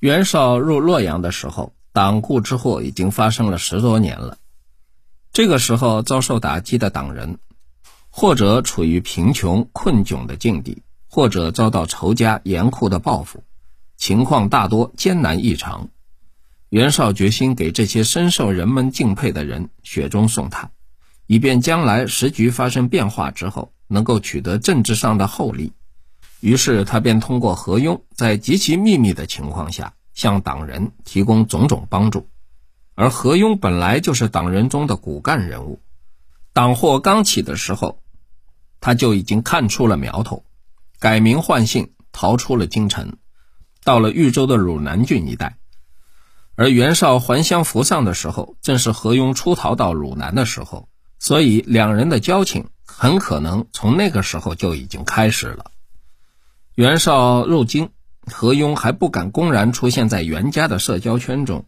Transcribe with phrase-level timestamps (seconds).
[0.00, 4.38] 袁绍入洛阳的时候，党锢之祸已经发生了十多年了。
[5.30, 7.36] 这个时候遭受打击的党人，
[8.08, 13.44] 或者处于贫穷困窘的境地，或者遭到仇家严酷的报复，
[13.98, 15.90] 情况大多艰难异常。
[16.70, 20.70] 袁绍决心给这些深受人们敬佩的人雪中送炭，
[21.26, 25.72] 以便将来时局发生变化之后，能够取得政治上的厚利。
[26.40, 32.28] 于是他便通过何庸，在极其秘密的情况下，向党人提供种种帮助。
[32.94, 35.80] 而何庸本来就是党人中的骨干人物，
[36.52, 38.02] 党祸刚起的时候，
[38.80, 40.44] 他就已经看出了苗头，
[40.98, 43.16] 改名换姓，逃出了京城，
[43.84, 45.56] 到了豫州的汝南郡一带。
[46.56, 55.70] 而袁绍还乡扶丧的时候，正是何庸出逃到汝南的时候，所以两人的交情很可能从那个时候就已经开始了。
[56.76, 57.90] 袁绍入京，
[58.26, 61.64] 何庸还不敢公然出现在袁家的社交圈中。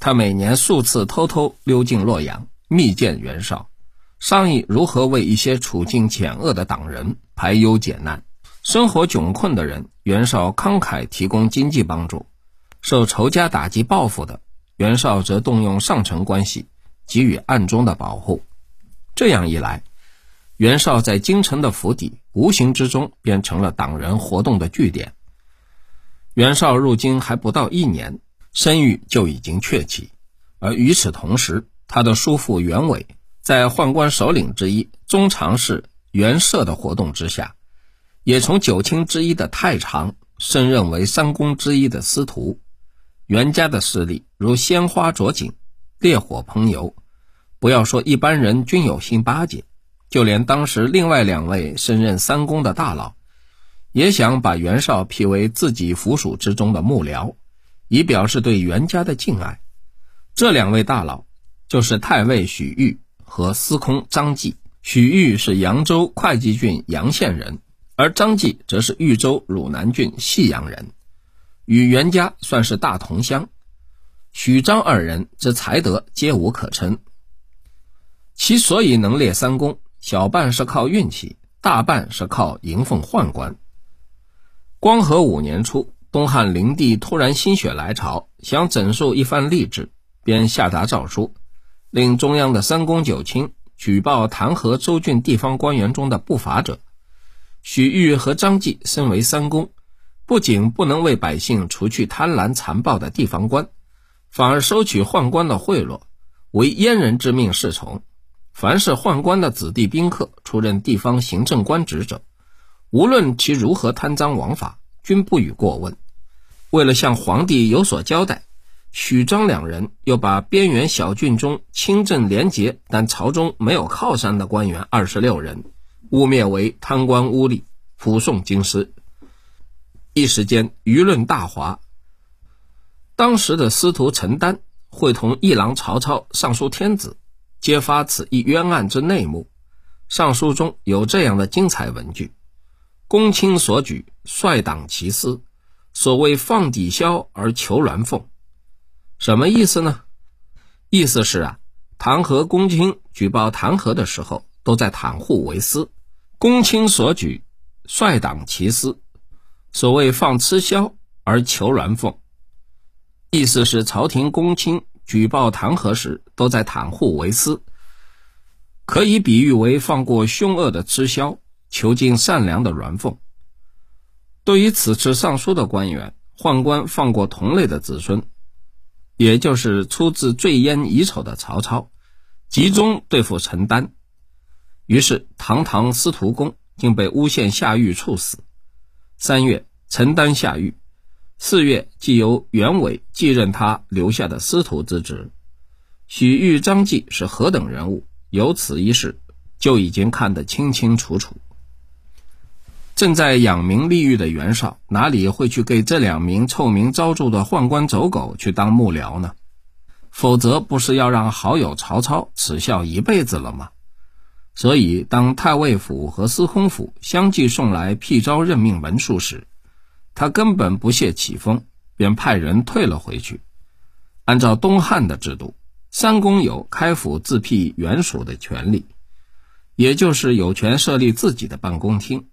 [0.00, 3.68] 他每年数次偷偷溜进洛阳，密见袁绍，
[4.18, 8.22] 商议如何为一些处境险恶的党人排忧解难。
[8.62, 12.26] 生活窘困的人，袁绍慷慨提供经济帮助；
[12.80, 14.40] 受仇家打击报复的，
[14.76, 16.66] 袁绍则动用上层关系
[17.06, 18.42] 给予暗中的保护。
[19.14, 19.82] 这样一来，
[20.58, 25.12] 袁绍在京城的府邸，无形之中变成了党人活动的据点。
[26.34, 28.18] 袁绍入京还不到一年，
[28.52, 30.10] 声誉就已经鹊起。
[30.58, 33.06] 而与此同时，他的叔父袁伟
[33.40, 37.54] 在宦官首领之一中常侍袁涉的活动之下，
[38.24, 42.58] 也从九卿之一的太常升任为三公之一的司徒。
[43.26, 45.52] 袁家的势力如鲜花着锦，
[46.00, 46.96] 烈火烹油，
[47.60, 49.62] 不要说一般人均有心巴结。
[50.10, 53.14] 就连当时另外两位升任三公的大佬，
[53.92, 57.34] 也想把袁绍辟为自己府属之中的幕僚，
[57.88, 59.60] 以表示对袁家的敬爱。
[60.34, 61.26] 这两位大佬
[61.68, 64.56] 就是太尉许豫和司空张继。
[64.80, 67.58] 许豫是扬州会稽郡阳县人，
[67.96, 70.92] 而张继则是豫州汝南郡信阳人，
[71.66, 73.50] 与袁家算是大同乡。
[74.32, 76.98] 许张二人之才德皆无可称，
[78.34, 79.80] 其所以能列三公。
[80.00, 83.56] 小半是靠运气，大半是靠迎奉宦官。
[84.78, 89.90] 光和五年初，东汉灵帝突然心血来潮，想整肃一番吏治，
[90.22, 91.34] 便下达诏书，
[91.90, 96.78] 令中央的三公九卿举报弹劾州郡地方官员中的不法者。
[97.62, 99.72] 许豫和张继身为三公，
[100.26, 103.68] 不仅不能为百姓除去贪婪残暴的地方官，
[104.30, 106.02] 反而收取宦官的贿赂，
[106.52, 108.02] 为阉人之命是从。
[108.60, 112.22] 凡是宦官的子弟宾客出任地方行政官职者，
[112.90, 115.96] 无论其如何贪赃枉法，均不予过问。
[116.70, 118.42] 为了向皇帝有所交代，
[118.90, 125.62] 许张两人又把边缘小郡中清正廉洁但朝中没有靠山的官员二十六人，
[126.10, 127.62] 污蔑为贪官污吏，
[127.96, 128.92] 普送京师。
[130.14, 131.78] 一时间舆论大哗。
[133.14, 134.58] 当时的司徒陈丹
[134.88, 137.16] 会同议郎曹操上书天子。
[137.60, 139.48] 揭发此一冤案之内幕，
[140.08, 142.32] 上书中有这样的精彩文句
[143.08, 145.42] ：“公卿所举，率党其私，
[145.92, 148.28] 所谓放抵消而求鸾凤。”
[149.18, 150.02] 什么意思呢？
[150.90, 151.58] 意思是啊，
[151.98, 155.90] 弹劾公卿举报弹劾的时候，都在袒护为私。
[156.38, 157.42] 公卿所举，
[157.84, 159.00] 率党其私，
[159.72, 160.94] 所谓放吃枭
[161.24, 162.16] 而求鸾凤。
[163.30, 164.82] 意思是朝廷公卿。
[165.08, 167.62] 举报弹劾时，都在袒护为私，
[168.84, 171.38] 可以比喻为放过凶恶的知枭，
[171.70, 173.18] 囚禁善良的鸾凤。
[174.44, 178.22] 对于此次上书的官员，宦官放过同类的子孙，
[179.16, 181.90] 也就是出自罪烟遗丑的曹操，
[182.50, 183.94] 集中对付陈丹。
[184.84, 188.44] 于是，堂堂司徒公竟被诬陷下狱处死。
[189.16, 190.74] 三月，陈丹下狱。
[191.40, 195.30] 四月，即由袁伟继任他留下的司徒之职。
[196.08, 198.06] 许豫、张继是何等人物？
[198.28, 199.20] 由此一事，
[199.58, 201.36] 就已经看得清清楚楚。
[202.96, 209.32] 正在养民立狱的袁绍，哪里会去给这两名臭名昭著的宦官走狗去当幕僚呢？
[210.10, 213.70] 否则，不是要让好友曹操耻笑一辈子了吗？
[214.56, 219.46] 所以，当太尉府和司空府相继送来辟招任命文书时，
[220.18, 221.62] 他根本不屑起风，
[221.96, 223.40] 便派人退了回去。
[224.24, 225.54] 按照东汉的制度，
[225.92, 228.86] 三公有开府自辟原属的权利，
[229.76, 232.26] 也就是有权设立自己的办公厅，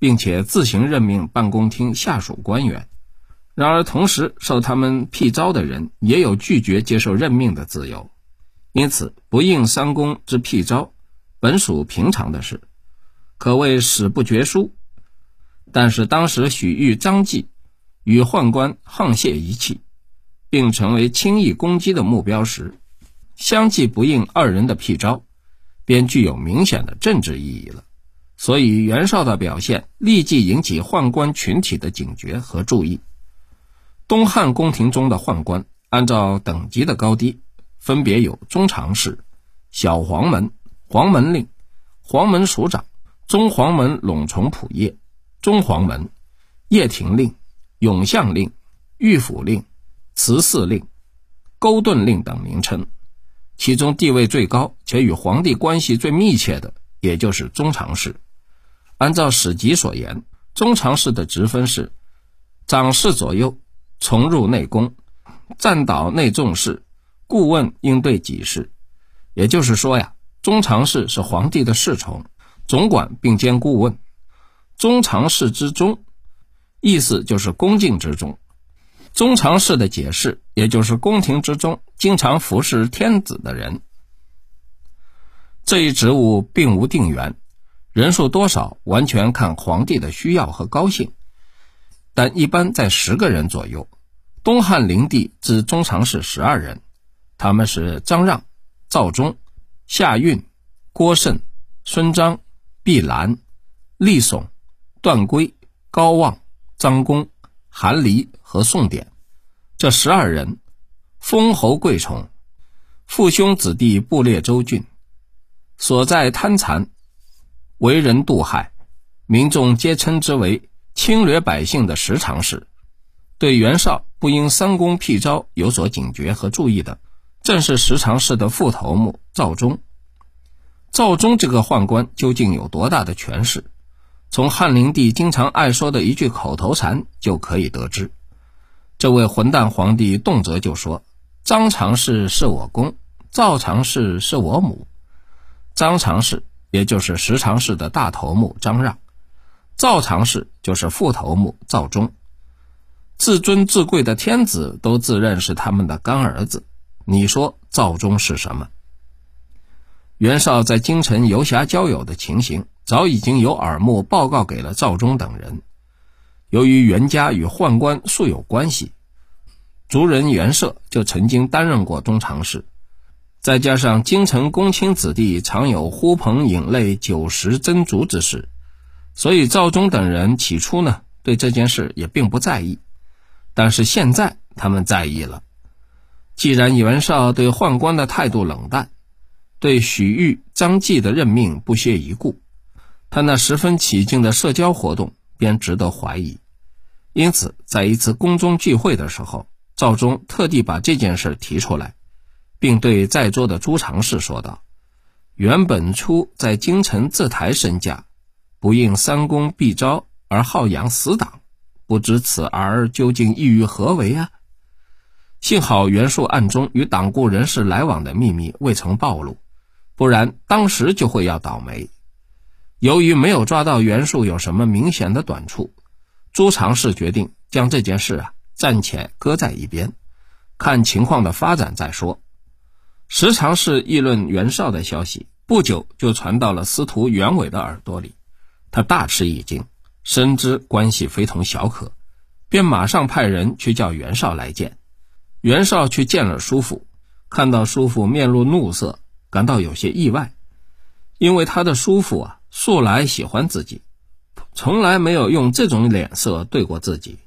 [0.00, 2.88] 并且自行任命办公厅下属官员，
[3.54, 8.10] 然而，同时受他们辟招的人也有拒绝接受任命的自由，
[8.72, 10.92] 因此不应三公之辟招，
[11.38, 12.60] 本属平常的事，
[13.38, 14.74] 可谓史不绝书。
[15.72, 17.48] 但是当时许玉、张继
[18.04, 19.80] 与宦官沆瀣一气，
[20.48, 22.78] 并成为轻易攻击的目标时，
[23.36, 25.24] 相继不应二人的辟招，
[25.84, 27.84] 便具有明显的政治意义了。
[28.36, 33.00] 所以袁绍的表现立即引起宦官群体的警觉和注意。
[34.08, 37.40] 东汉宫廷中的宦官，按照等级的高低，
[37.78, 39.18] 分别有中常侍、
[39.70, 40.50] 小黄门、
[40.88, 41.48] 黄门令、
[42.00, 42.86] 黄门署长、
[43.28, 44.96] 中黄门拢从仆射、
[45.42, 46.10] 中黄门、
[46.68, 47.34] 掖庭令、
[47.78, 48.52] 永相令、
[48.98, 49.64] 御府令、
[50.14, 50.86] 慈祀令、
[51.58, 52.86] 勾顿令等名称。
[53.56, 58.16] 其中地位最高且与皇帝关系最密切的，也就是中常侍。
[58.96, 61.92] 按照史籍所言，中常侍的职分是
[62.66, 63.58] 掌侍左右。
[64.02, 64.94] 从入内宫，
[65.58, 66.84] 赞导内重事，
[67.26, 68.72] 顾问应对己事。
[69.34, 72.24] 也就是说呀，中常侍是皇帝的侍从，
[72.66, 73.98] 总管并兼顾问。
[74.80, 76.04] 中常侍之中，
[76.80, 78.38] 意思就是恭敬之中。
[79.12, 83.82] 中常侍的解释，也就是宫廷之中经常服侍天子的人。
[85.64, 87.34] 这一职务并无定员，
[87.92, 91.12] 人数多少完全看皇帝的需要和高兴。
[92.14, 93.86] 但一般在十个人左右。
[94.42, 96.80] 东汉灵帝至中常侍十二人，
[97.36, 98.44] 他们是张让、
[98.88, 99.36] 赵忠、
[99.86, 100.46] 夏运、
[100.94, 101.42] 郭慎、
[101.84, 102.40] 孙章、
[102.82, 103.36] 毕兰、
[103.98, 104.46] 厉耸、
[105.02, 105.54] 段珪、
[105.90, 106.40] 高望、
[106.76, 107.30] 张公、
[107.70, 109.10] 韩离和宋典。
[109.78, 110.58] 这十二人，
[111.18, 112.28] 封侯贵宠，
[113.06, 114.84] 父兄子弟布列州郡，
[115.78, 116.90] 所在贪残，
[117.78, 118.72] 为人妒害，
[119.24, 122.66] 民众皆称之为侵略百姓的十常侍。
[123.38, 127.00] 对袁绍不应三公辟招有所警觉和注意的，
[127.42, 129.78] 正是十常侍的副头目赵忠。
[130.92, 133.64] 赵忠这个宦官究竟有多大的权势？
[134.30, 138.12] 从汉灵帝经常爱说的一句口头禅就可以得知。
[138.96, 141.02] 这位混蛋皇帝动辄就说
[141.42, 142.94] ：“张常侍是我公，
[143.32, 144.86] 赵常侍是我母。”
[145.74, 148.98] 张常侍也就是十常侍的大头目张让，
[149.76, 152.12] 赵常侍就是副头目赵忠。
[153.16, 156.64] 自尊自贵的天子都自认是他们的干儿子，
[157.04, 158.68] 你说赵忠是什么？
[160.18, 165.62] 袁绍在京城游侠交友的情形，早已经有耳目报告给了赵忠等人。
[166.48, 168.90] 由于袁家与宦官素有关系，
[169.88, 172.64] 族人袁涉就曾经担任过中常侍，
[173.38, 178.48] 再加上京城公卿子弟常有呼朋引类、酒食争逐之事，
[179.14, 182.80] 所以赵忠等人起初呢，对这件事也并不在意。
[183.54, 185.44] 但是现在他们在意了。
[186.34, 188.90] 既然袁绍对宦官的态度冷淡，
[189.60, 192.40] 对许玉、张继的任命不屑一顾，
[193.10, 196.38] 他那十分起劲的社交活动便值得怀疑。
[197.12, 201.94] 因此，在一次宫中聚会的时候，赵忠特地把这件事提出来，
[202.60, 204.62] 并对在座的诸常侍说道
[205.34, 208.04] ：“原本初在京城自抬身价，
[208.60, 211.40] 不应三公必招而好养死党。”
[211.86, 214.30] 不知此儿究竟意欲何为啊？
[215.40, 219.38] 幸好袁术暗中与党锢人士来往的秘密未曾暴露，
[219.96, 221.90] 不然当时就会要倒霉。
[222.80, 225.74] 由于没有抓到袁术有什么明显的短处，
[226.32, 229.92] 朱常侍决定将这件事啊暂且搁在一边，
[230.56, 232.22] 看情况的发展再说。
[233.06, 238.14] 时常是议论袁绍的消息，不久就传到了司徒袁伟的耳朵里，
[238.70, 239.64] 他大吃一惊。
[240.02, 241.92] 深知关系非同小可，
[242.48, 244.78] 便马上派人去叫袁绍来见。
[245.42, 246.86] 袁绍去见了叔父，
[247.28, 250.32] 看到叔父面露怒色，感到有些意外，
[251.18, 253.82] 因为他的叔父啊素来喜欢自己，
[254.54, 257.18] 从来没有用这种脸色对过自己。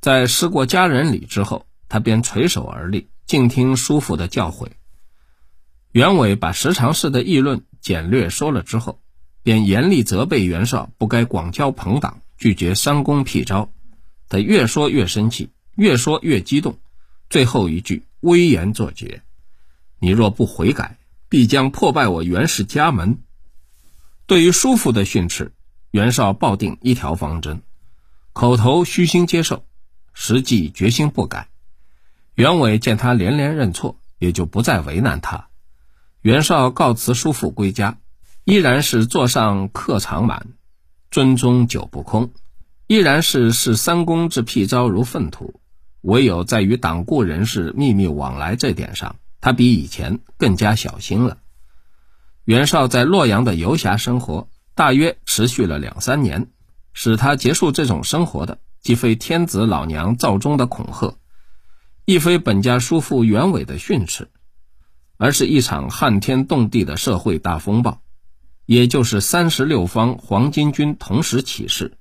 [0.00, 4.68] 在施过家人礼之后，他便垂手而立，静听叔父的教诲。
[5.92, 9.00] 袁伟把时常事的议论简略说了之后。
[9.44, 13.70] 便严厉责备袁绍不该广交朋党，拒绝三公辟招。
[14.30, 16.78] 他越说越生气，越说越激动，
[17.28, 19.22] 最后一句威严作绝
[20.00, 20.96] ：“你若不悔改，
[21.28, 23.18] 必将破败我袁氏家门。”
[24.26, 25.52] 对于叔父的训斥，
[25.90, 27.62] 袁绍抱定一条方针：
[28.32, 29.64] 口头虚心接受，
[30.12, 31.48] 实际决心不改。
[32.34, 35.48] 袁伟见他连连认错，也就不再为难他。
[36.22, 37.98] 袁绍告辞叔父归家。
[38.46, 40.48] 依然是座上客常满，
[41.10, 42.30] 樽中酒不空。
[42.86, 45.62] 依然是视三公之辟招如粪土，
[46.02, 51.38] 唯有在与党锢人士秘密往来这点上，他比以前更加小心了。
[52.44, 56.48] 袁绍在洛阳的游侠生活大约持续了两三年，
[56.92, 61.16] 使他结束这种生活的，既非天子老娘赵忠的恐吓，
[62.04, 64.28] 亦非本家叔父袁伟的训斥，
[65.16, 68.02] 而是一场撼天动地的社会大风暴，
[68.66, 71.96] 也就是三十六方黄巾军同时起事。